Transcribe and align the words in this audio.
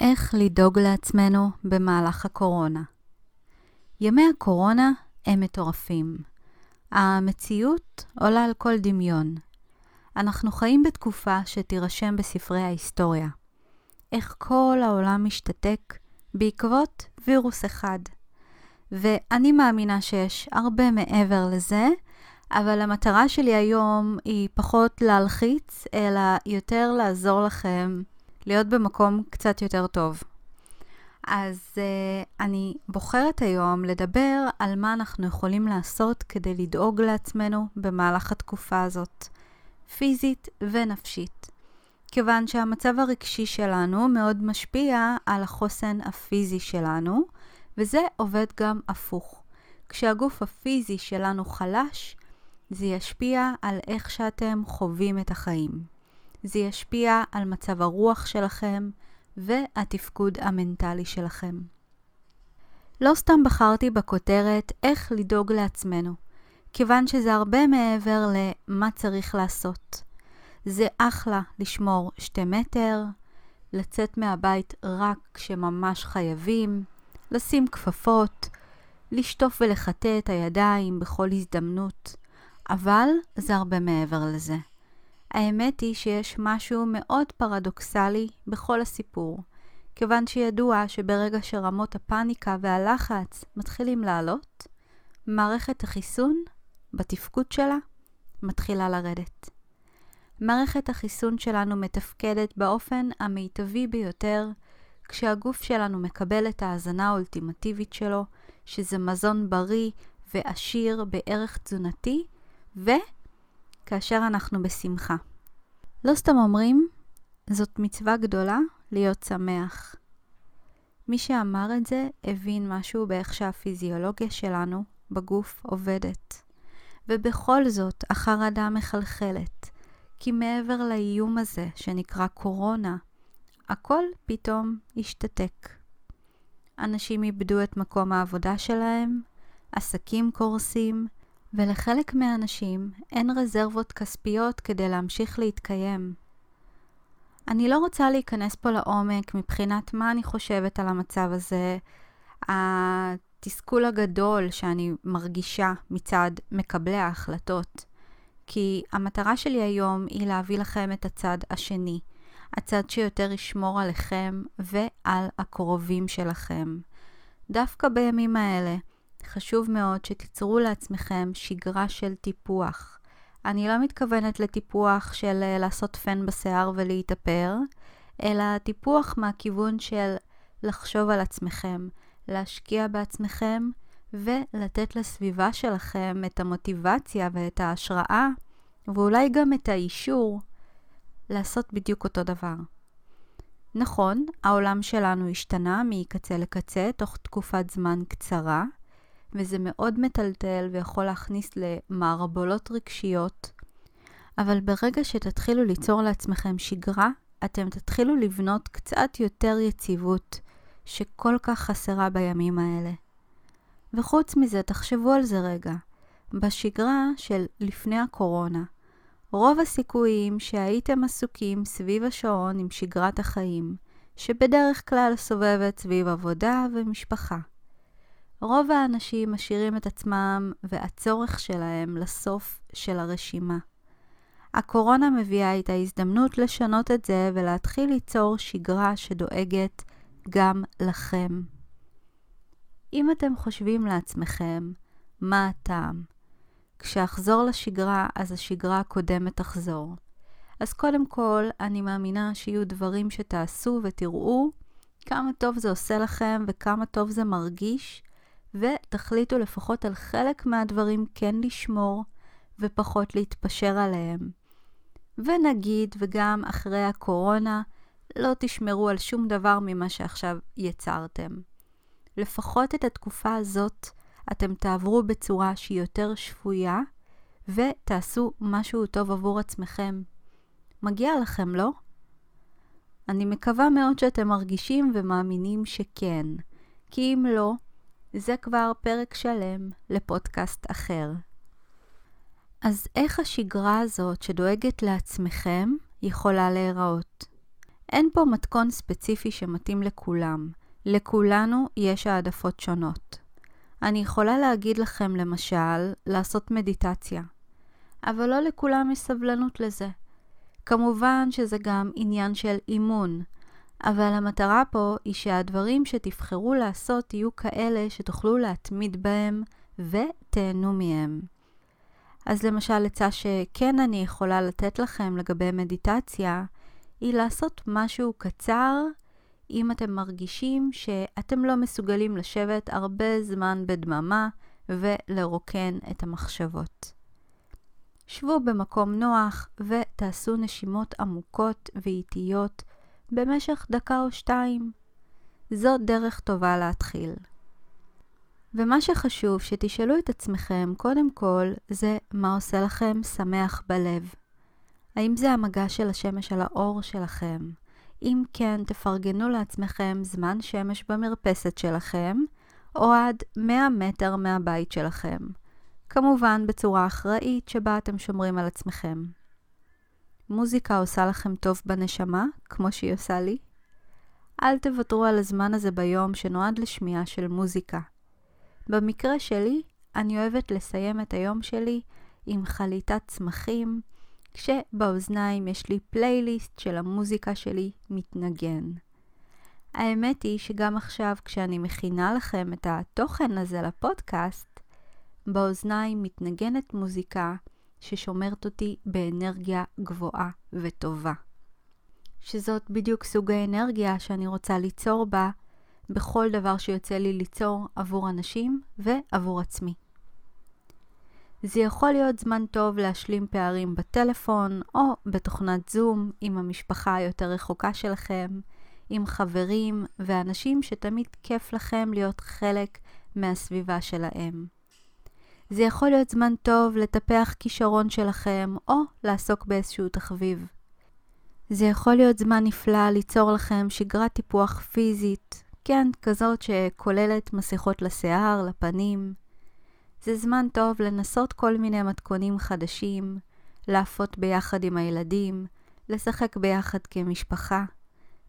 איך 0.00 0.34
לדאוג 0.38 0.78
לעצמנו 0.78 1.50
במהלך 1.64 2.24
הקורונה. 2.24 2.82
ימי 4.00 4.22
הקורונה 4.34 4.92
הם 5.26 5.40
מטורפים. 5.40 6.18
המציאות 6.92 8.04
עולה 8.20 8.44
על 8.44 8.54
כל 8.58 8.78
דמיון. 8.78 9.34
אנחנו 10.16 10.52
חיים 10.52 10.82
בתקופה 10.82 11.38
שתירשם 11.46 12.16
בספרי 12.16 12.62
ההיסטוריה. 12.62 13.28
איך 14.12 14.34
כל 14.38 14.78
העולם 14.84 15.24
משתתק 15.24 15.98
בעקבות 16.34 17.04
וירוס 17.26 17.64
אחד. 17.64 17.98
ואני 18.92 19.52
מאמינה 19.52 20.00
שיש 20.00 20.48
הרבה 20.52 20.90
מעבר 20.90 21.48
לזה, 21.52 21.88
אבל 22.50 22.80
המטרה 22.80 23.28
שלי 23.28 23.54
היום 23.54 24.18
היא 24.24 24.48
פחות 24.54 25.00
להלחיץ, 25.00 25.84
אלא 25.94 26.20
יותר 26.46 26.92
לעזור 26.92 27.42
לכם 27.42 28.02
להיות 28.46 28.66
במקום 28.66 29.22
קצת 29.30 29.62
יותר 29.62 29.86
טוב. 29.86 30.22
אז 31.26 31.58
uh, 31.74 31.78
אני 32.40 32.74
בוחרת 32.88 33.42
היום 33.42 33.84
לדבר 33.84 34.48
על 34.58 34.76
מה 34.76 34.92
אנחנו 34.92 35.26
יכולים 35.26 35.66
לעשות 35.66 36.22
כדי 36.22 36.54
לדאוג 36.54 37.00
לעצמנו 37.00 37.66
במהלך 37.76 38.32
התקופה 38.32 38.82
הזאת, 38.82 39.28
פיזית 39.96 40.48
ונפשית. 40.60 41.50
כיוון 42.12 42.46
שהמצב 42.46 42.98
הרגשי 42.98 43.46
שלנו 43.46 44.08
מאוד 44.08 44.42
משפיע 44.42 45.16
על 45.26 45.42
החוסן 45.42 45.98
הפיזי 46.00 46.60
שלנו, 46.60 47.24
וזה 47.78 48.00
עובד 48.16 48.46
גם 48.60 48.80
הפוך. 48.88 49.42
כשהגוף 49.88 50.42
הפיזי 50.42 50.98
שלנו 50.98 51.44
חלש, 51.44 52.16
זה 52.70 52.86
ישפיע 52.86 53.52
על 53.62 53.78
איך 53.86 54.10
שאתם 54.10 54.62
חווים 54.66 55.18
את 55.18 55.30
החיים. 55.30 55.93
זה 56.44 56.58
ישפיע 56.58 57.22
על 57.32 57.44
מצב 57.44 57.82
הרוח 57.82 58.26
שלכם 58.26 58.90
והתפקוד 59.36 60.38
המנטלי 60.40 61.04
שלכם. 61.04 61.58
לא 63.00 63.14
סתם 63.14 63.42
בחרתי 63.44 63.90
בכותרת 63.90 64.72
איך 64.82 65.12
לדאוג 65.16 65.52
לעצמנו, 65.52 66.14
כיוון 66.72 67.06
שזה 67.06 67.34
הרבה 67.34 67.66
מעבר 67.66 68.26
למה 68.68 68.90
צריך 68.90 69.34
לעשות. 69.34 70.02
זה 70.64 70.86
אחלה 70.98 71.40
לשמור 71.58 72.12
שתי 72.18 72.44
מטר, 72.44 73.04
לצאת 73.72 74.18
מהבית 74.18 74.74
רק 74.82 75.18
כשממש 75.34 76.04
חייבים, 76.04 76.84
לשים 77.30 77.66
כפפות, 77.68 78.48
לשטוף 79.12 79.58
ולחטא 79.60 80.18
את 80.18 80.28
הידיים 80.28 81.00
בכל 81.00 81.28
הזדמנות, 81.32 82.16
אבל 82.70 83.08
זה 83.36 83.56
הרבה 83.56 83.80
מעבר 83.80 84.20
לזה. 84.34 84.56
האמת 85.34 85.80
היא 85.80 85.94
שיש 85.94 86.36
משהו 86.38 86.86
מאוד 86.86 87.32
פרדוקסלי 87.32 88.28
בכל 88.46 88.80
הסיפור, 88.80 89.38
כיוון 89.94 90.26
שידוע 90.26 90.88
שברגע 90.88 91.38
שרמות 91.42 91.94
הפאניקה 91.94 92.56
והלחץ 92.60 93.44
מתחילים 93.56 94.02
לעלות, 94.02 94.66
מערכת 95.26 95.82
החיסון, 95.84 96.42
בתפקוד 96.92 97.52
שלה, 97.52 97.76
מתחילה 98.42 98.88
לרדת. 98.88 99.50
מערכת 100.40 100.88
החיסון 100.88 101.38
שלנו 101.38 101.76
מתפקדת 101.76 102.54
באופן 102.56 103.08
המיטבי 103.20 103.86
ביותר 103.86 104.48
כשהגוף 105.08 105.62
שלנו 105.62 105.98
מקבל 105.98 106.48
את 106.48 106.62
ההזנה 106.62 107.08
האולטימטיבית 107.08 107.92
שלו, 107.92 108.24
שזה 108.64 108.98
מזון 108.98 109.50
בריא 109.50 109.90
ועשיר 110.34 111.04
בערך 111.04 111.58
תזונתי, 111.58 112.26
ו... 112.76 112.90
כאשר 113.86 114.20
אנחנו 114.26 114.62
בשמחה. 114.62 115.16
לא 116.04 116.14
סתם 116.14 116.36
אומרים, 116.36 116.88
זאת 117.50 117.78
מצווה 117.78 118.16
גדולה 118.16 118.58
להיות 118.92 119.22
שמח. 119.22 119.94
מי 121.08 121.18
שאמר 121.18 121.68
את 121.76 121.86
זה 121.86 122.08
הבין 122.24 122.72
משהו 122.72 123.06
באיך 123.06 123.34
שהפיזיולוגיה 123.34 124.30
שלנו 124.30 124.84
בגוף 125.10 125.60
עובדת. 125.64 126.42
ובכל 127.08 127.68
זאת 127.68 128.04
החרדה 128.10 128.70
מחלחלת, 128.70 129.70
כי 130.18 130.32
מעבר 130.32 130.76
לאיום 130.76 131.38
הזה 131.38 131.68
שנקרא 131.74 132.26
קורונה, 132.26 132.96
הכל 133.68 134.04
פתאום 134.26 134.78
השתתק. 134.96 135.68
אנשים 136.78 137.22
איבדו 137.22 137.62
את 137.62 137.76
מקום 137.76 138.12
העבודה 138.12 138.58
שלהם, 138.58 139.20
עסקים 139.72 140.30
קורסים, 140.34 141.06
ולחלק 141.54 142.14
מהאנשים 142.14 142.90
אין 143.12 143.38
רזרבות 143.38 143.92
כספיות 143.92 144.60
כדי 144.60 144.88
להמשיך 144.88 145.38
להתקיים. 145.38 146.14
אני 147.48 147.68
לא 147.68 147.78
רוצה 147.78 148.10
להיכנס 148.10 148.54
פה 148.54 148.70
לעומק 148.70 149.34
מבחינת 149.34 149.94
מה 149.94 150.10
אני 150.10 150.22
חושבת 150.22 150.78
על 150.78 150.88
המצב 150.88 151.28
הזה, 151.32 151.78
התסכול 152.48 153.84
הגדול 153.84 154.50
שאני 154.50 154.92
מרגישה 155.04 155.72
מצד 155.90 156.30
מקבלי 156.52 156.96
ההחלטות, 156.96 157.84
כי 158.46 158.82
המטרה 158.92 159.36
שלי 159.36 159.62
היום 159.62 160.06
היא 160.10 160.26
להביא 160.26 160.58
לכם 160.58 160.92
את 160.92 161.04
הצד 161.04 161.38
השני, 161.50 162.00
הצד 162.56 162.90
שיותר 162.90 163.32
ישמור 163.32 163.80
עליכם 163.80 164.42
ועל 164.58 165.26
הקרובים 165.38 166.08
שלכם. 166.08 166.78
דווקא 167.50 167.88
בימים 167.88 168.36
האלה, 168.36 168.76
חשוב 169.24 169.70
מאוד 169.70 170.04
שתיצרו 170.04 170.58
לעצמכם 170.58 171.30
שגרה 171.34 171.88
של 171.88 172.14
טיפוח. 172.14 172.98
אני 173.44 173.68
לא 173.68 173.78
מתכוונת 173.78 174.40
לטיפוח 174.40 175.12
של 175.12 175.40
uh, 175.42 175.60
לעשות 175.60 175.96
פן 175.96 176.26
בשיער 176.26 176.72
ולהתאפר, 176.74 177.54
אלא 178.22 178.58
טיפוח 178.58 179.14
מהכיוון 179.18 179.78
של 179.78 180.16
לחשוב 180.62 181.10
על 181.10 181.20
עצמכם, 181.20 181.88
להשקיע 182.28 182.88
בעצמכם 182.88 183.70
ולתת 184.12 184.96
לסביבה 184.96 185.52
שלכם 185.52 186.22
את 186.26 186.40
המוטיבציה 186.40 187.28
ואת 187.32 187.60
ההשראה, 187.60 188.28
ואולי 188.88 189.28
גם 189.28 189.52
את 189.52 189.68
האישור 189.68 190.40
לעשות 191.30 191.72
בדיוק 191.72 192.04
אותו 192.04 192.24
דבר. 192.24 192.54
נכון, 193.74 194.26
העולם 194.44 194.82
שלנו 194.82 195.28
השתנה 195.28 195.82
מקצה 195.90 196.38
לקצה 196.38 196.90
תוך 196.96 197.16
תקופת 197.16 197.70
זמן 197.70 198.02
קצרה, 198.08 198.64
וזה 199.34 199.56
מאוד 199.60 200.00
מטלטל 200.00 200.68
ויכול 200.72 201.04
להכניס 201.04 201.50
למערבולות 201.56 202.70
רגשיות. 202.70 203.50
אבל 204.38 204.60
ברגע 204.60 205.04
שתתחילו 205.04 205.64
ליצור 205.64 206.02
לעצמכם 206.02 206.58
שגרה, 206.58 207.10
אתם 207.44 207.70
תתחילו 207.70 208.16
לבנות 208.16 208.68
קצת 208.68 209.20
יותר 209.20 209.58
יציבות, 209.60 210.40
שכל 210.84 211.36
כך 211.42 211.58
חסרה 211.58 212.10
בימים 212.10 212.58
האלה. 212.58 212.92
וחוץ 213.94 214.36
מזה, 214.36 214.62
תחשבו 214.62 215.12
על 215.12 215.22
זה 215.22 215.40
רגע. 215.40 215.74
בשגרה 216.32 217.06
של 217.16 217.46
לפני 217.60 217.98
הקורונה, 217.98 218.62
רוב 219.30 219.60
הסיכויים 219.60 220.40
שהייתם 220.40 221.04
עסוקים 221.04 221.64
סביב 221.64 222.04
השעון 222.04 222.58
עם 222.58 222.70
שגרת 222.70 223.18
החיים, 223.18 223.76
שבדרך 224.16 224.90
כלל 224.90 225.12
סובבת 225.16 225.78
סביב 225.78 226.08
עבודה 226.08 226.66
ומשפחה. 226.74 227.38
רוב 228.40 228.70
האנשים 228.70 229.32
משאירים 229.32 229.76
את 229.76 229.86
עצמם 229.86 230.52
והצורך 230.62 231.40
שלהם 231.40 231.96
לסוף 231.96 232.60
של 232.72 232.98
הרשימה. 232.98 233.58
הקורונה 234.54 235.10
מביאה 235.10 235.58
את 235.58 235.68
ההזדמנות 235.68 236.38
לשנות 236.38 236.90
את 236.90 237.04
זה 237.04 237.30
ולהתחיל 237.34 237.90
ליצור 237.90 238.38
שגרה 238.38 238.96
שדואגת 238.96 239.82
גם 240.30 240.64
לכם. 240.82 241.42
אם 242.92 243.10
אתם 243.10 243.36
חושבים 243.36 243.86
לעצמכם, 243.86 244.72
מה 245.20 245.48
הטעם? 245.48 246.02
כשאחזור 246.78 247.42
לשגרה, 247.42 248.08
אז 248.14 248.32
השגרה 248.32 248.80
הקודמת 248.80 249.36
תחזור. 249.36 249.96
אז 250.60 250.72
קודם 250.72 251.06
כל, 251.06 251.44
אני 251.60 251.80
מאמינה 251.80 252.34
שיהיו 252.34 252.66
דברים 252.66 253.10
שתעשו 253.10 253.80
ותראו 253.82 254.50
כמה 255.06 255.30
טוב 255.38 255.58
זה 255.58 255.70
עושה 255.70 255.98
לכם 255.98 256.44
וכמה 256.48 256.86
טוב 256.86 257.10
זה 257.10 257.24
מרגיש, 257.24 258.02
ותחליטו 258.54 259.38
לפחות 259.38 259.84
על 259.84 259.94
חלק 259.94 260.46
מהדברים 260.46 261.06
כן 261.14 261.34
לשמור 261.34 262.04
ופחות 262.58 263.14
להתפשר 263.14 263.78
עליהם. 263.78 264.30
ונגיד, 265.18 265.94
וגם 265.98 266.42
אחרי 266.44 266.84
הקורונה, 266.84 267.62
לא 268.16 268.32
תשמרו 268.38 268.88
על 268.88 268.98
שום 268.98 269.28
דבר 269.28 269.58
ממה 269.62 269.88
שעכשיו 269.88 270.38
יצרתם. 270.56 271.30
לפחות 272.16 272.74
את 272.74 272.84
התקופה 272.84 273.34
הזאת 273.34 273.88
אתם 274.32 274.54
תעברו 274.54 275.02
בצורה 275.02 275.56
שהיא 275.56 275.80
יותר 275.80 276.14
שפויה, 276.14 276.80
ותעשו 277.48 278.32
משהו 278.40 278.86
טוב 278.86 279.10
עבור 279.10 279.38
עצמכם. 279.38 280.02
מגיע 280.82 281.20
לכם, 281.22 281.54
לא? 281.54 281.70
אני 283.08 283.24
מקווה 283.24 283.70
מאוד 283.70 283.98
שאתם 283.98 284.28
מרגישים 284.28 284.92
ומאמינים 284.94 285.64
שכן, 285.64 286.26
כי 286.90 287.14
אם 287.14 287.26
לא, 287.28 287.52
זה 288.16 288.36
כבר 288.36 288.72
פרק 288.80 289.14
שלם 289.14 289.68
לפודקאסט 289.90 290.70
אחר. 290.70 291.10
אז 292.62 292.86
איך 292.96 293.20
השגרה 293.20 293.80
הזאת 293.80 294.22
שדואגת 294.22 294.82
לעצמכם 294.82 295.68
יכולה 296.02 296.50
להיראות? 296.50 297.24
אין 297.92 298.08
פה 298.12 298.24
מתכון 298.24 298.70
ספציפי 298.70 299.30
שמתאים 299.30 299.82
לכולם. 299.82 300.48
לכולנו 300.86 301.68
יש 301.76 302.06
העדפות 302.06 302.60
שונות. 302.60 303.18
אני 303.82 303.98
יכולה 303.98 304.38
להגיד 304.38 304.78
לכם, 304.78 305.16
למשל, 305.16 305.92
לעשות 306.06 306.50
מדיטציה, 306.50 307.22
אבל 308.04 308.26
לא 308.26 308.40
לכולם 308.40 308.90
יש 308.92 308.98
סבלנות 308.98 309.60
לזה. 309.60 309.88
כמובן 310.66 311.28
שזה 311.30 311.56
גם 311.62 311.90
עניין 311.94 312.34
של 312.34 312.56
אימון, 312.68 313.22
אבל 313.84 314.12
המטרה 314.12 314.62
פה 314.70 314.96
היא 315.04 315.14
שהדברים 315.14 315.84
שתבחרו 315.84 316.54
לעשות 316.54 317.14
יהיו 317.14 317.36
כאלה 317.36 317.90
שתוכלו 317.90 318.36
להתמיד 318.36 319.02
בהם 319.02 319.42
ותהנו 319.78 320.72
מהם. 320.72 321.20
אז 322.26 322.42
למשל 322.42 322.86
עצה 322.86 323.10
שכן 323.10 323.80
אני 323.80 324.02
יכולה 324.02 324.42
לתת 324.42 324.78
לכם 324.78 325.16
לגבי 325.16 325.52
מדיטציה, 325.52 326.44
היא 327.00 327.14
לעשות 327.14 327.60
משהו 327.66 328.12
קצר 328.18 328.82
אם 329.50 329.70
אתם 329.70 329.90
מרגישים 329.90 330.70
שאתם 330.72 331.44
לא 331.44 331.56
מסוגלים 331.56 332.16
לשבת 332.16 332.68
הרבה 332.72 333.22
זמן 333.22 333.64
בדממה 333.66 334.28
ולרוקן 334.68 335.78
את 335.90 336.02
המחשבות. 336.02 336.92
שבו 338.06 338.40
במקום 338.44 338.94
נוח 338.94 339.48
ותעשו 339.60 340.36
נשימות 340.36 340.94
עמוקות 341.00 341.70
ואיטיות 341.74 342.62
במשך 343.14 343.66
דקה 343.70 344.00
או 344.00 344.12
שתיים. 344.12 344.72
זאת 345.50 345.80
דרך 345.80 346.20
טובה 346.20 346.58
להתחיל. 346.58 347.14
ומה 348.54 348.80
שחשוב 348.80 349.40
שתשאלו 349.40 349.98
את 349.98 350.10
עצמכם 350.10 350.72
קודם 350.76 351.10
כל 351.10 351.52
זה 351.68 351.98
מה 352.12 352.34
עושה 352.34 352.60
לכם 352.60 353.02
שמח 353.02 353.62
בלב. 353.68 354.14
האם 354.96 355.16
זה 355.16 355.30
המגע 355.30 355.68
של 355.68 355.88
השמש 355.88 356.32
על 356.32 356.40
האור 356.40 356.82
שלכם? 356.82 357.38
אם 358.02 358.22
כן, 358.32 358.60
תפרגנו 358.66 359.28
לעצמכם 359.28 359.98
זמן 360.02 360.40
שמש 360.40 360.84
במרפסת 360.88 361.58
שלכם, 361.58 362.16
או 362.76 362.92
עד 362.92 363.22
100 363.36 363.68
מטר 363.68 364.16
מהבית 364.16 364.72
שלכם. 364.72 365.18
כמובן 365.88 366.46
בצורה 366.46 366.86
אחראית 366.86 367.48
שבה 367.48 367.78
אתם 367.78 367.98
שומרים 367.98 368.38
על 368.38 368.46
עצמכם. 368.46 369.04
מוזיקה 370.30 370.78
עושה 370.78 371.06
לכם 371.06 371.36
טוב 371.36 371.62
בנשמה, 371.66 372.24
כמו 372.44 372.72
שהיא 372.72 372.92
עושה 372.92 373.20
לי? 373.20 373.38
אל 374.42 374.58
תוותרו 374.58 375.04
על 375.04 375.18
הזמן 375.18 375.54
הזה 375.54 375.70
ביום 375.70 376.14
שנועד 376.14 376.58
לשמיעה 376.58 377.06
של 377.06 377.28
מוזיקה. 377.28 377.80
במקרה 378.68 379.18
שלי, 379.18 379.62
אני 379.96 380.18
אוהבת 380.18 380.50
לסיים 380.50 381.00
את 381.00 381.14
היום 381.14 381.42
שלי 381.42 381.80
עם 382.26 382.46
חליטת 382.46 383.02
צמחים, 383.06 383.80
כשבאוזניים 384.34 385.48
יש 385.48 385.68
לי 385.68 385.78
פלייליסט 385.90 386.58
של 386.58 386.76
המוזיקה 386.76 387.34
שלי 387.34 387.70
מתנגן. 387.90 388.70
האמת 389.74 390.22
היא 390.22 390.38
שגם 390.38 390.76
עכשיו 390.76 391.16
כשאני 391.24 391.58
מכינה 391.58 392.14
לכם 392.14 392.52
את 392.52 392.66
התוכן 392.70 393.38
הזה 393.38 393.62
לפודקאסט, 393.62 394.60
באוזניים 395.26 396.02
מתנגנת 396.02 396.74
מוזיקה 396.74 397.34
ששומרת 397.84 398.44
אותי 398.44 398.76
באנרגיה 398.86 399.64
גבוהה 399.80 400.30
וטובה. 400.52 401.12
שזאת 402.20 402.70
בדיוק 402.70 403.04
סוג 403.04 403.30
האנרגיה 403.30 403.98
שאני 403.98 404.26
רוצה 404.26 404.58
ליצור 404.58 405.06
בה 405.06 405.30
בכל 405.90 406.30
דבר 406.32 406.56
שיוצא 406.56 406.94
לי 406.98 407.12
ליצור 407.12 407.68
עבור 407.76 408.10
אנשים 408.10 408.60
ועבור 408.78 409.40
עצמי. 409.40 409.74
זה 411.42 411.60
יכול 411.60 411.92
להיות 411.92 412.18
זמן 412.18 412.46
טוב 412.50 412.78
להשלים 412.78 413.26
פערים 413.30 413.74
בטלפון 413.74 414.60
או 414.74 414.84
בתוכנת 415.06 415.68
זום 415.68 416.10
עם 416.20 416.38
המשפחה 416.38 416.94
היותר 416.94 417.30
רחוקה 417.30 417.74
שלכם, 417.74 418.28
עם 418.90 419.06
חברים 419.06 419.86
ואנשים 419.98 420.62
שתמיד 420.62 421.08
כיף 421.22 421.52
לכם 421.52 421.90
להיות 421.94 422.20
חלק 422.20 422.78
מהסביבה 423.16 423.80
שלהם. 423.80 424.53
זה 425.50 425.62
יכול 425.62 425.88
להיות 425.88 426.10
זמן 426.10 426.34
טוב 426.42 426.76
לטפח 426.76 427.34
כישרון 427.40 427.90
שלכם 427.90 428.54
או 428.68 428.80
לעסוק 429.04 429.44
באיזשהו 429.46 429.88
תחביב. 429.88 430.46
זה 431.50 431.64
יכול 431.64 431.94
להיות 431.94 432.18
זמן 432.18 432.44
נפלא 432.44 432.90
ליצור 432.90 433.32
לכם 433.32 433.66
שגרת 433.70 434.12
טיפוח 434.12 434.60
פיזית, 434.60 435.44
כן, 435.64 435.88
כזאת 436.02 436.42
שכוללת 436.42 437.32
מסכות 437.32 437.82
לשיער, 437.82 438.42
לפנים. 438.42 439.14
זה 440.02 440.16
זמן 440.16 440.46
טוב 440.52 440.82
לנסות 440.82 441.32
כל 441.32 441.58
מיני 441.58 441.82
מתכונים 441.82 442.38
חדשים, 442.38 443.18
להפות 443.68 444.18
ביחד 444.18 444.64
עם 444.64 444.76
הילדים, 444.76 445.46
לשחק 445.88 446.36
ביחד 446.36 446.78
כמשפחה. 446.90 447.64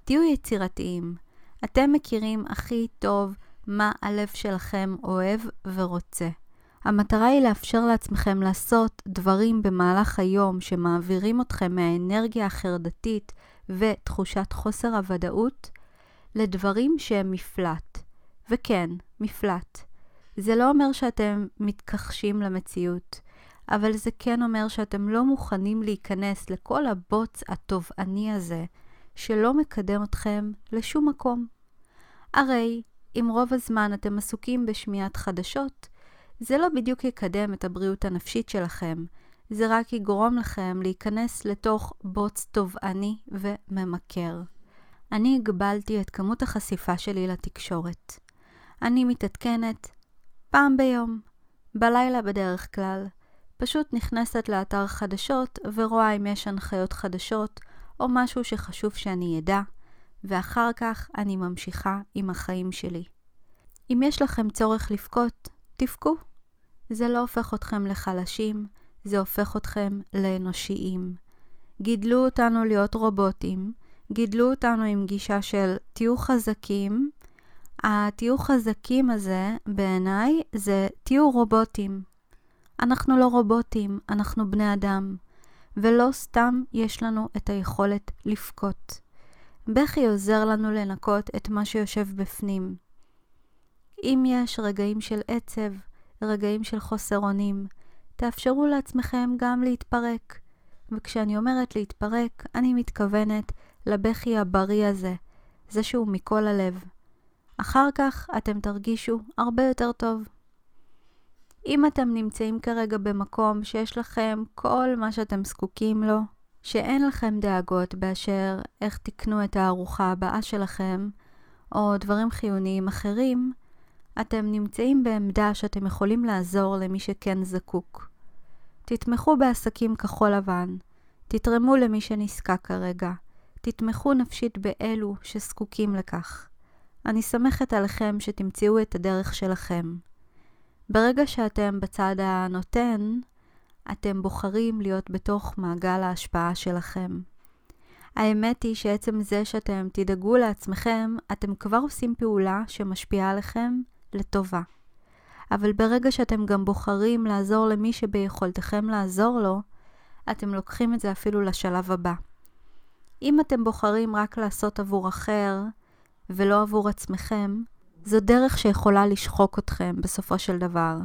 תהיו 0.03 0.23
יצירתיים. 0.23 1.15
אתם 1.63 1.91
מכירים 1.91 2.45
הכי 2.49 2.87
טוב 2.99 3.35
מה 3.67 3.91
הלב 4.01 4.27
שלכם 4.33 4.95
אוהב 5.03 5.39
ורוצה. 5.65 6.29
המטרה 6.85 7.25
היא 7.25 7.41
לאפשר 7.41 7.85
לעצמכם 7.85 8.41
לעשות 8.41 9.01
דברים 9.07 9.61
במהלך 9.61 10.19
היום 10.19 10.61
שמעבירים 10.61 11.41
אתכם 11.41 11.75
מהאנרגיה 11.75 12.45
החרדתית 12.45 13.31
ותחושת 13.69 14.53
חוסר 14.53 14.95
הוודאות 14.95 15.71
לדברים 16.35 16.95
שהם 16.97 17.31
מפלט. 17.31 17.97
וכן, 18.49 18.89
מפלט. 19.19 19.79
זה 20.37 20.55
לא 20.55 20.69
אומר 20.69 20.91
שאתם 20.91 21.47
מתכחשים 21.59 22.41
למציאות, 22.41 23.21
אבל 23.69 23.93
זה 23.93 24.09
כן 24.19 24.41
אומר 24.41 24.67
שאתם 24.67 25.09
לא 25.09 25.25
מוכנים 25.25 25.83
להיכנס 25.83 26.49
לכל 26.49 26.85
הבוץ 26.85 27.43
התובעני 27.47 28.31
הזה, 28.31 28.65
שלא 29.15 29.53
מקדם 29.53 30.03
אתכם 30.03 30.51
לשום 30.71 31.09
מקום. 31.09 31.47
הרי 32.33 32.81
אם 33.15 33.27
רוב 33.31 33.53
הזמן 33.53 33.93
אתם 33.93 34.17
עסוקים 34.17 34.65
בשמיעת 34.65 35.17
חדשות, 35.17 35.87
זה 36.39 36.57
לא 36.57 36.69
בדיוק 36.69 37.03
יקדם 37.03 37.53
את 37.53 37.63
הבריאות 37.63 38.05
הנפשית 38.05 38.49
שלכם, 38.49 39.05
זה 39.49 39.65
רק 39.69 39.93
יגרום 39.93 40.37
לכם 40.37 40.79
להיכנס 40.83 41.45
לתוך 41.45 41.93
בוץ 42.03 42.47
תובעני 42.51 43.17
וממכר. 43.27 44.41
אני 45.11 45.35
הגבלתי 45.35 46.01
את 46.01 46.09
כמות 46.09 46.41
החשיפה 46.41 46.97
שלי 46.97 47.27
לתקשורת. 47.27 48.19
אני 48.81 49.05
מתעדכנת 49.05 49.87
פעם 50.49 50.77
ביום, 50.77 51.19
בלילה 51.75 52.21
בדרך 52.21 52.75
כלל. 52.75 53.07
פשוט 53.57 53.93
נכנסת 53.93 54.49
לאתר 54.49 54.87
חדשות 54.87 55.59
ורואה 55.75 56.11
אם 56.11 56.25
יש 56.25 56.47
הנחיות 56.47 56.93
חדשות 56.93 57.59
או 57.99 58.07
משהו 58.09 58.43
שחשוב 58.43 58.93
שאני 58.93 59.39
אדע, 59.39 59.61
ואחר 60.23 60.69
כך 60.75 61.09
אני 61.17 61.35
ממשיכה 61.35 61.99
עם 62.15 62.29
החיים 62.29 62.71
שלי. 62.71 63.03
אם 63.89 63.99
יש 64.03 64.21
לכם 64.21 64.49
צורך 64.49 64.91
לבכות, 64.91 65.49
תבכו. 65.77 66.15
זה 66.89 67.07
לא 67.07 67.19
הופך 67.19 67.53
אתכם 67.53 67.85
לחלשים, 67.85 68.67
זה 69.03 69.19
הופך 69.19 69.57
אתכם 69.57 69.99
לאנושיים. 70.13 71.15
גידלו 71.81 72.25
אותנו 72.25 72.65
להיות 72.65 72.95
רובוטים, 72.95 73.73
גידלו 74.11 74.49
אותנו 74.51 74.83
עם 74.83 75.05
גישה 75.05 75.41
של 75.41 75.75
תהיו 75.93 76.17
חזקים. 76.17 77.09
התהיו 77.83 78.37
חזקים 78.37 79.09
הזה, 79.09 79.57
בעיניי, 79.65 80.41
זה 80.55 80.87
תהיו 81.03 81.31
רובוטים. 81.31 82.01
אנחנו 82.79 83.17
לא 83.17 83.27
רובוטים, 83.27 83.99
אנחנו 84.09 84.51
בני 84.51 84.73
אדם, 84.73 85.15
ולא 85.77 86.09
סתם 86.11 86.63
יש 86.73 87.03
לנו 87.03 87.29
את 87.37 87.49
היכולת 87.49 88.11
לבכות. 88.25 88.99
בכי 89.67 90.07
עוזר 90.07 90.45
לנו 90.45 90.71
לנקות 90.71 91.29
את 91.35 91.49
מה 91.49 91.65
שיושב 91.65 92.07
בפנים. 92.15 92.75
אם 94.05 94.23
יש 94.27 94.59
רגעים 94.59 95.01
של 95.01 95.21
עצב, 95.27 95.71
רגעים 96.21 96.63
של 96.63 96.79
חוסר 96.79 97.17
אונים, 97.17 97.67
תאפשרו 98.15 98.65
לעצמכם 98.67 99.29
גם 99.37 99.63
להתפרק. 99.63 100.39
וכשאני 100.91 101.37
אומרת 101.37 101.75
להתפרק, 101.75 102.43
אני 102.55 102.73
מתכוונת 102.73 103.51
לבכי 103.85 104.37
הבריא 104.37 104.85
הזה, 104.85 105.13
זה 105.69 105.83
שהוא 105.83 106.07
מכל 106.07 106.47
הלב. 106.47 106.83
אחר 107.57 107.89
כך 107.95 108.27
אתם 108.37 108.59
תרגישו 108.59 109.19
הרבה 109.37 109.63
יותר 109.63 109.91
טוב. 109.91 110.27
אם 111.65 111.85
אתם 111.85 112.13
נמצאים 112.13 112.59
כרגע 112.59 112.97
במקום 112.97 113.63
שיש 113.63 113.97
לכם 113.97 114.43
כל 114.55 114.95
מה 114.97 115.11
שאתם 115.11 115.43
זקוקים 115.43 116.03
לו, 116.03 116.19
שאין 116.61 117.07
לכם 117.07 117.39
דאגות 117.39 117.95
באשר 117.95 118.59
איך 118.81 118.97
תקנו 118.97 119.43
את 119.43 119.55
הארוחה 119.55 120.11
הבאה 120.11 120.41
שלכם, 120.41 121.09
או 121.75 121.97
דברים 121.97 122.31
חיוניים 122.31 122.87
אחרים, 122.87 123.53
אתם 124.21 124.45
נמצאים 124.51 125.03
בעמדה 125.03 125.53
שאתם 125.53 125.85
יכולים 125.85 126.25
לעזור 126.25 126.77
למי 126.77 126.99
שכן 126.99 127.43
זקוק. 127.43 128.09
תתמכו 128.85 129.37
בעסקים 129.37 129.95
כחול 129.95 130.29
לבן, 130.29 130.75
תתרמו 131.27 131.75
למי 131.75 132.01
שנזקק 132.01 132.59
כרגע, 132.63 133.11
תתמכו 133.61 134.13
נפשית 134.13 134.57
באלו 134.57 135.15
שזקוקים 135.21 135.95
לכך. 135.95 136.49
אני 137.05 137.21
סומכת 137.21 137.73
עליכם 137.73 138.19
שתמצאו 138.19 138.81
את 138.81 138.95
הדרך 138.95 139.35
שלכם. 139.35 139.95
ברגע 140.89 141.27
שאתם 141.27 141.79
בצד 141.79 142.15
הנותן, 142.19 143.19
אתם 143.91 144.21
בוחרים 144.21 144.81
להיות 144.81 145.11
בתוך 145.11 145.53
מעגל 145.57 146.03
ההשפעה 146.03 146.55
שלכם. 146.55 147.19
האמת 148.15 148.63
היא 148.63 148.75
שעצם 148.75 149.21
זה 149.21 149.45
שאתם 149.45 149.87
תדאגו 149.93 150.37
לעצמכם, 150.37 151.15
אתם 151.31 151.55
כבר 151.55 151.77
עושים 151.77 152.15
פעולה 152.17 152.63
שמשפיעה 152.67 153.31
עליכם 153.31 153.81
לטובה. 154.15 154.61
אבל 155.51 155.71
ברגע 155.73 156.11
שאתם 156.11 156.45
גם 156.45 156.65
בוחרים 156.65 157.25
לעזור 157.25 157.67
למי 157.67 157.93
שביכולתכם 157.93 158.89
לעזור 158.89 159.39
לו, 159.39 159.61
אתם 160.31 160.53
לוקחים 160.53 160.93
את 160.93 160.99
זה 160.99 161.11
אפילו 161.11 161.41
לשלב 161.41 161.91
הבא. 161.91 162.13
אם 163.21 163.39
אתם 163.39 163.63
בוחרים 163.63 164.15
רק 164.15 164.37
לעשות 164.37 164.79
עבור 164.79 165.07
אחר 165.07 165.61
ולא 166.29 166.61
עבור 166.61 166.89
עצמכם, 166.89 167.63
זו 168.05 168.19
דרך 168.19 168.57
שיכולה 168.57 169.07
לשחוק 169.07 169.59
אתכם 169.59 169.95
בסופו 170.01 170.39
של 170.39 170.57
דבר. 170.57 170.97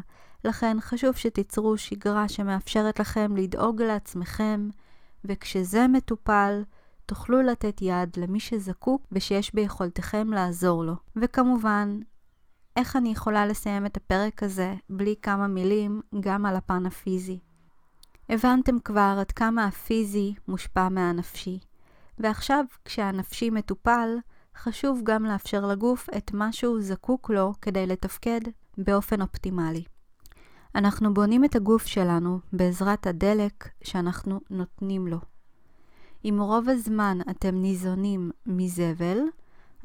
לכן 0.44 0.76
חשוב 0.80 1.16
שתיצרו 1.16 1.78
שגרה 1.78 2.28
שמאפשרת 2.28 3.00
לכם 3.00 3.36
לדאוג 3.36 3.82
לעצמכם, 3.82 4.68
וכשזה 5.24 5.86
מטופל, 5.88 6.62
תוכלו 7.06 7.42
לתת 7.42 7.82
יד 7.82 8.16
למי 8.16 8.40
שזקוק 8.40 9.06
ושיש 9.12 9.54
ביכולתכם 9.54 10.32
לעזור 10.32 10.84
לו. 10.84 10.94
וכמובן, 11.16 12.00
איך 12.80 12.96
אני 12.96 13.08
יכולה 13.08 13.46
לסיים 13.46 13.86
את 13.86 13.96
הפרק 13.96 14.42
הזה 14.42 14.74
בלי 14.90 15.14
כמה 15.22 15.46
מילים 15.46 16.00
גם 16.20 16.46
על 16.46 16.56
הפן 16.56 16.86
הפיזי. 16.86 17.38
הבנתם 18.28 18.78
כבר 18.78 19.16
עד 19.20 19.32
כמה 19.32 19.64
הפיזי 19.64 20.34
מושפע 20.48 20.88
מהנפשי, 20.88 21.58
ועכשיו 22.18 22.64
כשהנפשי 22.84 23.50
מטופל, 23.50 24.08
חשוב 24.56 25.00
גם 25.04 25.24
לאפשר 25.24 25.66
לגוף 25.66 26.08
את 26.16 26.32
מה 26.32 26.52
שהוא 26.52 26.80
זקוק 26.80 27.30
לו 27.30 27.52
כדי 27.62 27.86
לתפקד 27.86 28.40
באופן 28.78 29.22
אופטימלי. 29.22 29.84
אנחנו 30.74 31.14
בונים 31.14 31.44
את 31.44 31.56
הגוף 31.56 31.86
שלנו 31.86 32.38
בעזרת 32.52 33.06
הדלק 33.06 33.68
שאנחנו 33.84 34.40
נותנים 34.50 35.06
לו. 35.06 35.18
אם 36.24 36.38
רוב 36.40 36.68
הזמן 36.68 37.18
אתם 37.30 37.54
ניזונים 37.54 38.30
מזבל, 38.46 39.18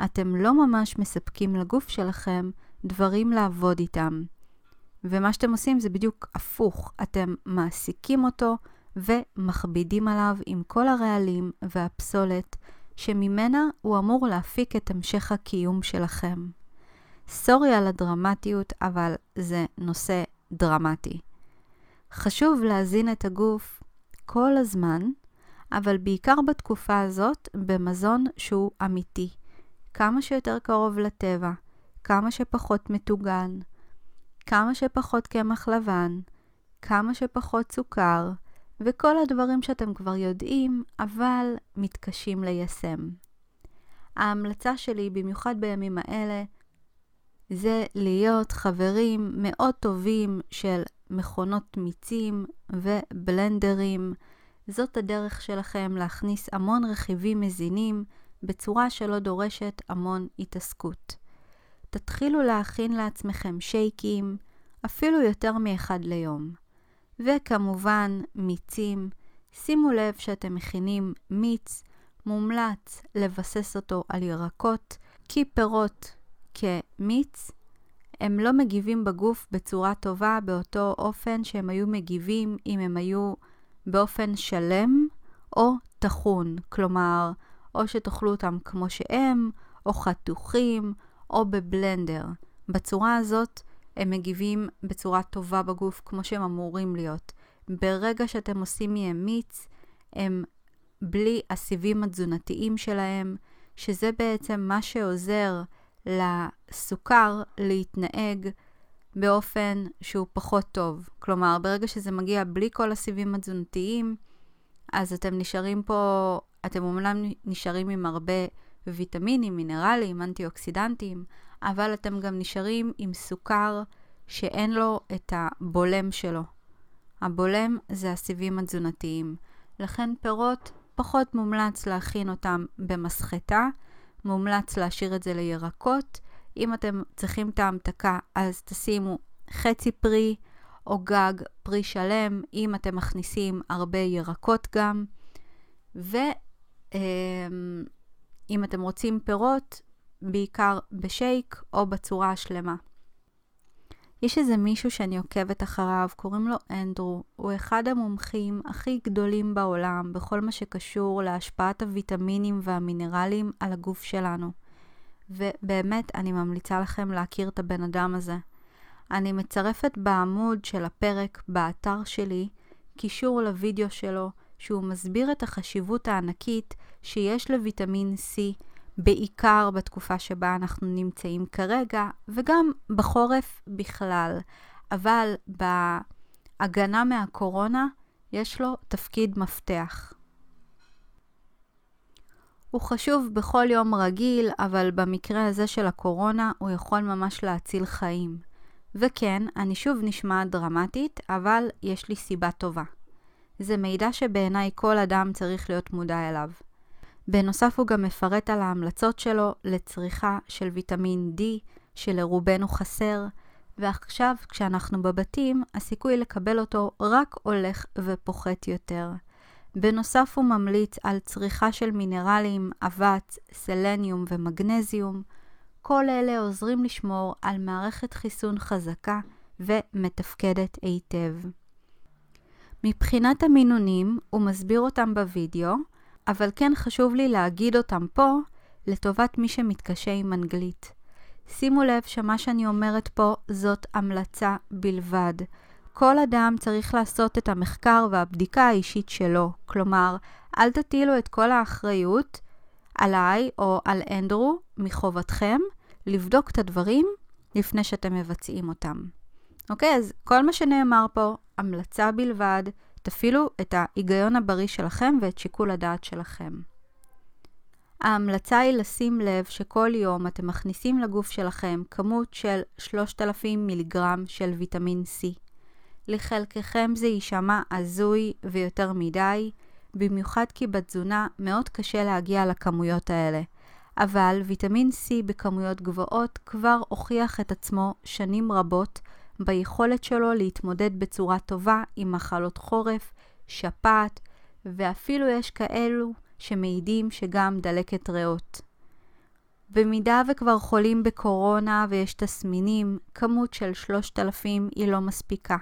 אתם 0.05 0.35
לא 0.35 0.67
ממש 0.67 0.99
מספקים 0.99 1.55
לגוף 1.55 1.89
שלכם 1.89 2.49
דברים 2.85 3.31
לעבוד 3.31 3.79
איתם. 3.79 4.23
ומה 5.03 5.33
שאתם 5.33 5.51
עושים 5.51 5.79
זה 5.79 5.89
בדיוק 5.89 6.27
הפוך, 6.35 6.93
אתם 7.03 7.35
מעסיקים 7.45 8.23
אותו 8.23 8.57
ומכבידים 8.95 10.07
עליו 10.07 10.37
עם 10.45 10.63
כל 10.67 10.87
הרעלים 10.87 11.51
והפסולת 11.61 12.55
שממנה 12.95 13.63
הוא 13.81 13.97
אמור 13.97 14.27
להפיק 14.27 14.75
את 14.75 14.91
המשך 14.91 15.31
הקיום 15.31 15.83
שלכם. 15.83 16.47
סורי 17.27 17.73
על 17.73 17.87
הדרמטיות, 17.87 18.73
אבל 18.81 19.13
זה 19.35 19.65
נושא 19.77 20.23
דרמטי. 20.51 21.19
חשוב 22.13 22.63
להזין 22.63 23.11
את 23.11 23.25
הגוף 23.25 23.83
כל 24.25 24.57
הזמן, 24.57 25.01
אבל 25.71 25.97
בעיקר 25.97 26.35
בתקופה 26.47 26.99
הזאת, 26.99 27.49
במזון 27.55 28.23
שהוא 28.37 28.71
אמיתי. 28.85 29.29
כמה 29.93 30.21
שיותר 30.21 30.57
קרוב 30.63 30.99
לטבע, 30.99 31.51
כמה 32.07 32.31
שפחות 32.31 32.89
מטוגן, 32.89 33.59
כמה 34.45 34.75
שפחות 34.75 35.27
קמח 35.27 35.67
לבן, 35.67 36.19
כמה 36.81 37.13
שפחות 37.13 37.71
סוכר, 37.71 38.31
וכל 38.79 39.17
הדברים 39.17 39.61
שאתם 39.61 39.93
כבר 39.93 40.15
יודעים, 40.15 40.83
אבל 40.99 41.45
מתקשים 41.75 42.43
ליישם. 42.43 43.09
ההמלצה 44.15 44.77
שלי, 44.77 45.09
במיוחד 45.09 45.55
בימים 45.59 45.97
האלה, 45.97 46.43
זה 47.49 47.85
להיות 47.95 48.51
חברים 48.51 49.31
מאוד 49.37 49.75
טובים 49.75 50.41
של 50.51 50.81
מכונות 51.09 51.77
מיצים 51.77 52.45
ובלנדרים. 52.69 54.13
זאת 54.67 54.97
הדרך 54.97 55.41
שלכם 55.41 55.95
להכניס 55.97 56.49
המון 56.51 56.83
רכיבים 56.83 57.41
מזינים 57.41 58.03
בצורה 58.43 58.89
שלא 58.89 59.19
דורשת 59.19 59.81
המון 59.89 60.27
התעסקות. 60.39 61.24
תתחילו 61.97 62.41
להכין 62.41 62.91
לעצמכם 62.91 63.59
שייקים, 63.59 64.37
אפילו 64.85 65.21
יותר 65.21 65.57
מאחד 65.57 65.99
ליום. 66.03 66.51
וכמובן, 67.19 68.21
מיצים. 68.35 69.09
שימו 69.51 69.91
לב 69.91 70.13
שאתם 70.17 70.55
מכינים 70.55 71.13
מיץ, 71.29 71.83
מומלץ 72.25 73.01
לבסס 73.15 73.75
אותו 73.75 74.03
על 74.09 74.23
ירקות, 74.23 74.97
כי 75.29 75.45
פירות 75.45 76.15
כמיץ, 76.53 77.51
הם 78.21 78.39
לא 78.39 78.51
מגיבים 78.51 79.03
בגוף 79.03 79.47
בצורה 79.51 79.95
טובה 79.95 80.39
באותו 80.45 80.95
אופן 80.97 81.43
שהם 81.43 81.69
היו 81.69 81.87
מגיבים 81.87 82.57
אם 82.65 82.79
הם 82.79 82.97
היו 82.97 83.33
באופן 83.87 84.35
שלם 84.35 85.07
או 85.57 85.73
טחון. 85.99 86.55
כלומר, 86.69 87.31
או 87.75 87.87
שתאכלו 87.87 88.31
אותם 88.31 88.57
כמו 88.65 88.89
שהם, 88.89 89.49
או 89.85 89.93
חתוכים, 89.93 90.93
או 91.35 91.45
בבלנדר. 91.45 92.23
בצורה 92.69 93.17
הזאת 93.17 93.61
הם 93.97 94.09
מגיבים 94.09 94.69
בצורה 94.83 95.23
טובה 95.23 95.63
בגוף 95.63 96.01
כמו 96.05 96.23
שהם 96.23 96.41
אמורים 96.41 96.95
להיות. 96.95 97.31
ברגע 97.69 98.27
שאתם 98.27 98.59
עושים 98.59 98.93
מהם 98.93 99.25
מיץ, 99.25 99.67
הם 100.13 100.43
בלי 101.01 101.41
הסיבים 101.49 102.03
התזונתיים 102.03 102.77
שלהם, 102.77 103.35
שזה 103.75 104.09
בעצם 104.19 104.59
מה 104.59 104.81
שעוזר 104.81 105.61
לסוכר 106.05 107.43
להתנהג 107.57 108.49
באופן 109.15 109.83
שהוא 110.01 110.27
פחות 110.33 110.65
טוב. 110.71 111.09
כלומר, 111.19 111.57
ברגע 111.61 111.87
שזה 111.87 112.11
מגיע 112.11 112.43
בלי 112.43 112.69
כל 112.73 112.91
הסיבים 112.91 113.35
התזונתיים, 113.35 114.15
אז 114.93 115.13
אתם 115.13 115.37
נשארים 115.37 115.83
פה, 115.83 116.39
אתם 116.65 116.83
אומנם 116.83 117.31
נשארים 117.45 117.89
עם 117.89 118.05
הרבה 118.05 118.33
ויטמינים, 118.87 119.55
מינרלים, 119.55 120.21
אנטי-אוקסידנטים, 120.21 121.25
אבל 121.61 121.93
אתם 121.93 122.19
גם 122.19 122.39
נשארים 122.39 122.93
עם 122.97 123.13
סוכר 123.13 123.83
שאין 124.27 124.71
לו 124.71 124.99
את 125.15 125.33
הבולם 125.35 126.11
שלו. 126.11 126.41
הבולם 127.21 127.77
זה 127.91 128.11
הסיבים 128.11 128.59
התזונתיים. 128.59 129.35
לכן 129.79 130.09
פירות 130.21 130.71
פחות 130.95 131.35
מומלץ 131.35 131.87
להכין 131.87 132.29
אותם 132.29 132.65
במסחטה, 132.77 133.67
מומלץ 134.25 134.77
להשאיר 134.77 135.15
את 135.15 135.23
זה 135.23 135.33
לירקות. 135.33 136.19
אם 136.57 136.73
אתם 136.73 137.01
צריכים 137.15 137.49
את 137.49 137.59
ההמתקה, 137.59 138.19
אז 138.35 138.61
תשימו 138.61 139.19
חצי 139.51 139.91
פרי 139.91 140.35
או 140.87 140.99
גג 140.99 141.33
פרי 141.63 141.83
שלם, 141.83 142.41
אם 142.53 142.75
אתם 142.75 142.95
מכניסים 142.95 143.61
הרבה 143.69 143.97
ירקות 143.97 144.67
גם. 144.75 145.05
ואם 145.95 146.99
אמ, 148.49 148.63
אתם 148.63 148.81
רוצים 148.81 149.19
פירות, 149.19 149.81
בעיקר 150.21 150.79
בשייק 150.91 151.61
או 151.73 151.85
בצורה 151.85 152.31
השלמה. 152.31 152.75
יש 154.21 154.37
איזה 154.37 154.57
מישהו 154.57 154.91
שאני 154.91 155.17
עוקבת 155.17 155.63
אחריו, 155.63 156.09
קוראים 156.15 156.47
לו 156.47 156.55
אנדרו. 156.71 157.23
הוא 157.35 157.55
אחד 157.55 157.87
המומחים 157.87 158.61
הכי 158.65 158.99
גדולים 159.03 159.53
בעולם 159.53 160.13
בכל 160.13 160.41
מה 160.41 160.51
שקשור 160.51 161.23
להשפעת 161.23 161.81
הוויטמינים 161.81 162.59
והמינרלים 162.63 163.51
על 163.59 163.73
הגוף 163.73 164.03
שלנו. 164.03 164.51
ובאמת, 165.29 166.15
אני 166.15 166.31
ממליצה 166.31 166.79
לכם 166.79 167.11
להכיר 167.11 167.49
את 167.49 167.59
הבן 167.59 167.83
אדם 167.83 168.15
הזה. 168.15 168.37
אני 169.11 169.31
מצרפת 169.31 169.97
בעמוד 169.97 170.65
של 170.65 170.85
הפרק 170.85 171.43
באתר 171.47 172.03
שלי 172.03 172.49
קישור 172.97 173.41
לוידאו 173.41 173.89
שלו, 173.89 174.29
שהוא 174.65 174.83
מסביר 174.83 175.31
את 175.31 175.43
החשיבות 175.43 176.07
הענקית 176.07 176.73
שיש 177.01 177.51
לוויטמין 177.51 178.15
C 178.17 178.63
בעיקר 178.97 179.69
בתקופה 179.73 180.19
שבה 180.19 180.55
אנחנו 180.55 180.87
נמצאים 180.87 181.45
כרגע, 181.45 182.09
וגם 182.27 182.71
בחורף 182.89 183.61
בכלל. 183.67 184.37
אבל 184.91 185.33
בהגנה 185.47 187.03
מהקורונה 187.03 187.87
יש 188.31 188.61
לו 188.61 188.77
תפקיד 188.87 189.39
מפתח. 189.39 190.13
הוא 192.71 192.81
חשוב 192.81 193.29
בכל 193.33 193.65
יום 193.69 193.95
רגיל, 193.95 194.49
אבל 194.59 194.91
במקרה 194.91 195.47
הזה 195.47 195.67
של 195.67 195.85
הקורונה 195.85 196.51
הוא 196.57 196.69
יכול 196.69 196.99
ממש 196.99 197.43
להציל 197.43 197.85
חיים. 197.85 198.37
וכן, 198.95 199.43
אני 199.57 199.75
שוב 199.75 199.97
נשמעת 200.01 200.49
דרמטית, 200.49 201.19
אבל 201.29 201.67
יש 201.83 202.09
לי 202.09 202.15
סיבה 202.15 202.51
טובה. 202.51 202.83
זה 203.59 203.77
מידע 203.77 204.13
שבעיניי 204.13 204.71
כל 204.75 204.97
אדם 204.97 205.31
צריך 205.33 205.69
להיות 205.69 205.93
מודע 205.93 206.29
אליו. 206.29 206.49
בנוסף 207.27 207.79
הוא 207.79 207.87
גם 207.87 208.01
מפרט 208.01 208.49
על 208.49 208.61
ההמלצות 208.61 209.19
שלו 209.19 209.55
לצריכה 209.63 210.39
של 210.47 210.67
ויטמין 210.67 211.31
D, 211.37 211.41
שלרובנו 211.95 212.67
חסר, 212.67 213.25
ועכשיו 213.77 214.35
כשאנחנו 214.49 215.01
בבתים, 215.01 215.63
הסיכוי 215.73 216.17
לקבל 216.17 216.59
אותו 216.59 216.91
רק 217.01 217.35
הולך 217.43 217.85
ופוחת 217.97 218.67
יותר. 218.67 219.09
בנוסף 219.75 220.33
הוא 220.35 220.45
ממליץ 220.45 220.95
על 221.03 221.19
צריכה 221.19 221.71
של 221.71 221.91
מינרלים, 221.91 222.71
אבץ, 222.81 223.39
סלניום 223.53 224.25
ומגנזיום. 224.29 225.21
כל 225.81 226.09
אלה 226.09 226.39
עוזרים 226.39 226.83
לשמור 226.83 227.35
על 227.41 227.57
מערכת 227.57 228.13
חיסון 228.13 228.59
חזקה 228.59 229.19
ומתפקדת 229.59 230.77
היטב. 230.81 231.35
מבחינת 232.87 233.43
המינונים, 233.43 234.19
הוא 234.29 234.41
מסביר 234.41 234.81
אותם 234.81 235.13
בווידאו, 235.13 235.75
אבל 236.27 236.49
כן 236.55 236.71
חשוב 236.75 237.15
לי 237.15 237.27
להגיד 237.27 237.75
אותם 237.75 238.05
פה 238.13 238.37
לטובת 238.87 239.37
מי 239.37 239.47
שמתקשה 239.47 240.11
עם 240.11 240.33
אנגלית. 240.33 240.91
שימו 241.47 241.83
לב 241.83 242.01
שמה 242.05 242.37
שאני 242.37 242.67
אומרת 242.67 243.07
פה 243.07 243.35
זאת 243.47 243.85
המלצה 243.93 244.55
בלבד. 244.71 245.33
כל 245.93 246.19
אדם 246.19 246.55
צריך 246.59 246.93
לעשות 246.93 247.37
את 247.37 247.49
המחקר 247.49 248.07
והבדיקה 248.11 248.63
האישית 248.63 249.09
שלו. 249.09 249.51
כלומר, 249.65 250.15
אל 250.57 250.71
תטילו 250.71 251.17
את 251.17 251.27
כל 251.27 251.51
האחריות 251.51 252.41
עליי 252.95 253.49
או 253.59 253.81
על 253.85 254.01
אנדרו 254.11 254.59
מחובתכם 254.77 255.59
לבדוק 256.07 256.51
את 256.51 256.57
הדברים 256.57 257.07
לפני 257.55 257.83
שאתם 257.83 258.15
מבצעים 258.15 258.69
אותם. 258.69 258.97
אוקיי, 259.69 259.95
אז 259.95 260.13
כל 260.23 260.45
מה 260.45 260.53
שנאמר 260.53 261.05
פה, 261.13 261.35
המלצה 261.57 262.11
בלבד, 262.11 262.63
תפעילו 263.01 263.49
את 263.61 263.73
ההיגיון 263.77 264.35
הבריא 264.35 264.67
שלכם 264.67 265.17
ואת 265.21 265.37
שיקול 265.37 265.71
הדעת 265.71 266.03
שלכם. 266.03 266.53
ההמלצה 268.01 268.59
היא 268.59 268.71
לשים 268.71 269.21
לב 269.21 269.45
שכל 269.45 269.91
יום 269.95 270.27
אתם 270.27 270.47
מכניסים 270.47 270.99
לגוף 270.99 271.29
שלכם 271.29 271.81
כמות 271.91 272.33
של 272.33 272.61
3,000 272.77 273.67
מיליגרם 273.67 274.23
של 274.27 274.53
ויטמין 274.57 275.03
C. 275.03 275.27
לחלקכם 276.07 276.91
זה 276.95 277.07
יישמע 277.07 277.61
הזוי 277.71 278.33
ויותר 278.43 278.93
מדי, 278.93 279.51
במיוחד 279.93 280.45
כי 280.53 280.67
בתזונה 280.67 281.27
מאוד 281.39 281.69
קשה 281.69 282.03
להגיע 282.03 282.45
לכמויות 282.45 283.09
האלה. 283.09 283.41
אבל 283.97 284.41
ויטמין 284.45 284.89
C 284.89 285.13
בכמויות 285.25 285.81
גבוהות 285.81 286.39
כבר 286.45 286.79
הוכיח 286.89 287.39
את 287.39 287.51
עצמו 287.51 287.93
שנים 288.03 288.51
רבות 288.51 288.99
ביכולת 289.39 290.03
שלו 290.03 290.33
להתמודד 290.33 290.99
בצורה 290.99 291.39
טובה 291.39 291.83
עם 291.95 292.11
מחלות 292.11 292.57
חורף, 292.57 293.13
שפעת, 293.47 294.19
ואפילו 294.65 295.27
יש 295.27 295.51
כאלו 295.51 296.11
שמעידים 296.37 297.11
שגם 297.11 297.59
דלקת 297.61 298.09
ריאות. 298.09 298.61
במידה 299.69 300.21
וכבר 300.31 300.59
חולים 300.59 301.03
בקורונה 301.03 301.85
ויש 301.89 302.13
תסמינים, 302.13 302.97
כמות 303.13 303.53
של 303.53 303.73
3,000 303.73 304.69
היא 304.75 304.87
לא 304.87 305.01
מספיקה. 305.01 305.57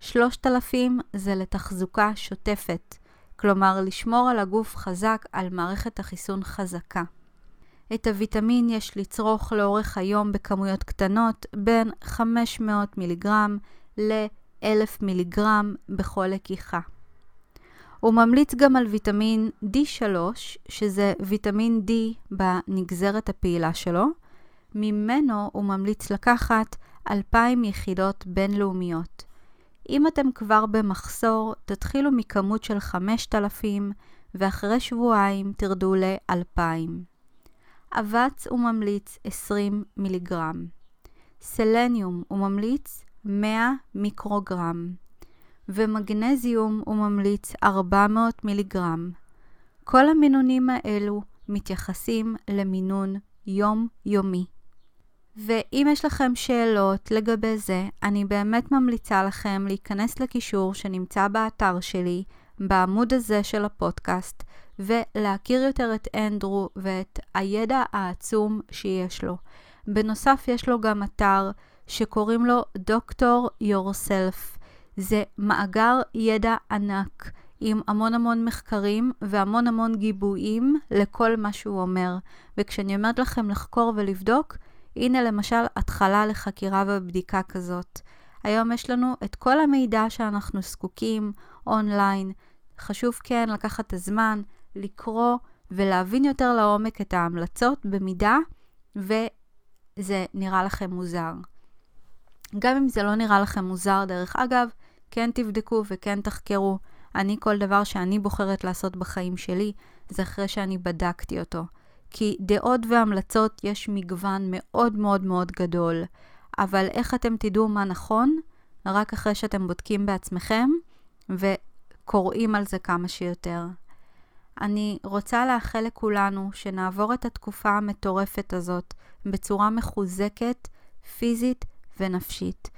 3,000 0.00 0.98
זה 1.16 1.34
לתחזוקה 1.34 2.12
שוטפת, 2.16 2.94
כלומר 3.36 3.80
לשמור 3.84 4.28
על 4.28 4.38
הגוף 4.38 4.76
חזק, 4.76 5.24
על 5.32 5.48
מערכת 5.50 5.98
החיסון 5.98 6.44
חזקה. 6.44 7.02
את 7.94 8.06
הוויטמין 8.06 8.68
יש 8.70 8.96
לצרוך 8.96 9.52
לאורך 9.52 9.98
היום 9.98 10.32
בכמויות 10.32 10.82
קטנות, 10.84 11.46
בין 11.56 11.90
500 12.02 12.98
מיליגרם 12.98 13.58
ל-1000 13.98 14.90
מיליגרם 15.00 15.74
בכל 15.88 16.26
לקיחה. 16.26 16.80
הוא 18.00 18.14
ממליץ 18.14 18.54
גם 18.54 18.76
על 18.76 18.86
ויטמין 18.86 19.50
D3, 19.64 20.04
שזה 20.68 21.12
ויטמין 21.20 21.82
D 21.86 21.92
בנגזרת 22.30 23.28
הפעילה 23.28 23.74
שלו. 23.74 24.06
ממנו 24.74 25.50
הוא 25.52 25.64
ממליץ 25.64 26.10
לקחת 26.10 26.76
2,000 27.10 27.64
יחידות 27.64 28.24
בינלאומיות. 28.26 29.24
אם 29.88 30.06
אתם 30.06 30.32
כבר 30.34 30.66
במחסור, 30.66 31.54
תתחילו 31.64 32.10
מכמות 32.12 32.64
של 32.64 32.80
5,000 32.80 33.92
ואחרי 34.34 34.80
שבועיים 34.80 35.52
תרדו 35.56 35.94
ל-2,000. 35.94 37.09
אבץ 37.92 38.46
הוא 38.46 38.58
ממליץ 38.60 39.18
20 39.24 39.84
מיליגרם. 39.96 40.66
סלניום 41.40 42.22
הוא 42.28 42.38
ממליץ 42.38 43.04
100 43.24 43.72
מיקרוגרם. 43.94 44.92
ומגנזיום 45.68 46.82
הוא 46.84 46.96
ממליץ 46.96 47.52
400 47.62 48.44
מיליגרם. 48.44 49.10
כל 49.84 50.08
המינונים 50.08 50.70
האלו 50.70 51.22
מתייחסים 51.48 52.36
למינון 52.50 53.14
יום-יומי. 53.46 54.44
ואם 55.36 55.86
יש 55.90 56.04
לכם 56.04 56.32
שאלות 56.34 57.10
לגבי 57.10 57.58
זה, 57.58 57.88
אני 58.02 58.24
באמת 58.24 58.72
ממליצה 58.72 59.24
לכם 59.24 59.64
להיכנס 59.68 60.20
לקישור 60.20 60.74
שנמצא 60.74 61.28
באתר 61.28 61.80
שלי, 61.80 62.24
בעמוד 62.60 63.14
הזה 63.14 63.42
של 63.42 63.64
הפודקאסט, 63.64 64.42
ולהכיר 64.80 65.62
יותר 65.62 65.94
את 65.94 66.08
אנדרו 66.16 66.68
ואת 66.76 67.18
הידע 67.34 67.82
העצום 67.92 68.60
שיש 68.70 69.24
לו. 69.24 69.36
בנוסף, 69.86 70.44
יש 70.48 70.68
לו 70.68 70.80
גם 70.80 71.02
אתר 71.02 71.50
שקוראים 71.86 72.46
לו 72.46 72.64
דוקטור 72.78 73.50
יורסלף. 73.60 74.58
זה 74.96 75.22
מאגר 75.38 76.00
ידע 76.14 76.56
ענק 76.70 77.30
עם 77.60 77.80
המון 77.88 78.14
המון 78.14 78.44
מחקרים 78.44 79.12
והמון 79.22 79.66
המון 79.66 79.96
גיבויים 79.96 80.80
לכל 80.90 81.36
מה 81.36 81.52
שהוא 81.52 81.80
אומר. 81.80 82.16
וכשאני 82.58 82.96
אומרת 82.96 83.18
לכם 83.18 83.50
לחקור 83.50 83.92
ולבדוק, 83.96 84.56
הנה 84.96 85.22
למשל 85.22 85.64
התחלה 85.76 86.26
לחקירה 86.26 86.84
ובדיקה 86.86 87.42
כזאת. 87.42 88.00
היום 88.44 88.72
יש 88.72 88.90
לנו 88.90 89.14
את 89.24 89.34
כל 89.34 89.60
המידע 89.60 90.04
שאנחנו 90.08 90.62
זקוקים 90.62 91.32
אונליין. 91.66 92.32
חשוב 92.78 93.14
כן 93.24 93.48
לקחת 93.48 93.86
את 93.86 93.92
הזמן, 93.92 94.42
לקרוא 94.76 95.36
ולהבין 95.70 96.24
יותר 96.24 96.54
לעומק 96.54 97.00
את 97.00 97.14
ההמלצות 97.14 97.86
במידה 97.86 98.38
וזה 98.96 100.26
נראה 100.34 100.64
לכם 100.64 100.90
מוזר. 100.90 101.32
גם 102.58 102.76
אם 102.76 102.88
זה 102.88 103.02
לא 103.02 103.14
נראה 103.14 103.40
לכם 103.40 103.64
מוזר, 103.64 104.04
דרך 104.08 104.36
אגב, 104.36 104.68
כן 105.10 105.30
תבדקו 105.34 105.82
וכן 105.90 106.20
תחקרו. 106.20 106.78
אני, 107.14 107.36
כל 107.40 107.58
דבר 107.58 107.84
שאני 107.84 108.18
בוחרת 108.18 108.64
לעשות 108.64 108.96
בחיים 108.96 109.36
שלי, 109.36 109.72
זה 110.08 110.22
אחרי 110.22 110.48
שאני 110.48 110.78
בדקתי 110.78 111.40
אותו. 111.40 111.62
כי 112.10 112.36
דעות 112.40 112.80
והמלצות 112.90 113.60
יש 113.64 113.88
מגוון 113.88 114.42
מאוד 114.50 114.96
מאוד 114.96 115.24
מאוד 115.24 115.52
גדול. 115.52 116.04
אבל 116.58 116.86
איך 116.86 117.14
אתם 117.14 117.36
תדעו 117.36 117.68
מה 117.68 117.84
נכון? 117.84 118.40
רק 118.86 119.12
אחרי 119.12 119.34
שאתם 119.34 119.66
בודקים 119.66 120.06
בעצמכם 120.06 120.70
וקוראים 121.28 122.54
על 122.54 122.66
זה 122.66 122.78
כמה 122.78 123.08
שיותר. 123.08 123.66
אני 124.60 124.98
רוצה 125.04 125.46
לאחל 125.46 125.80
לכולנו 125.80 126.50
שנעבור 126.52 127.14
את 127.14 127.24
התקופה 127.24 127.70
המטורפת 127.70 128.52
הזאת 128.52 128.94
בצורה 129.24 129.70
מחוזקת, 129.70 130.68
פיזית 131.18 131.64
ונפשית. 132.00 132.70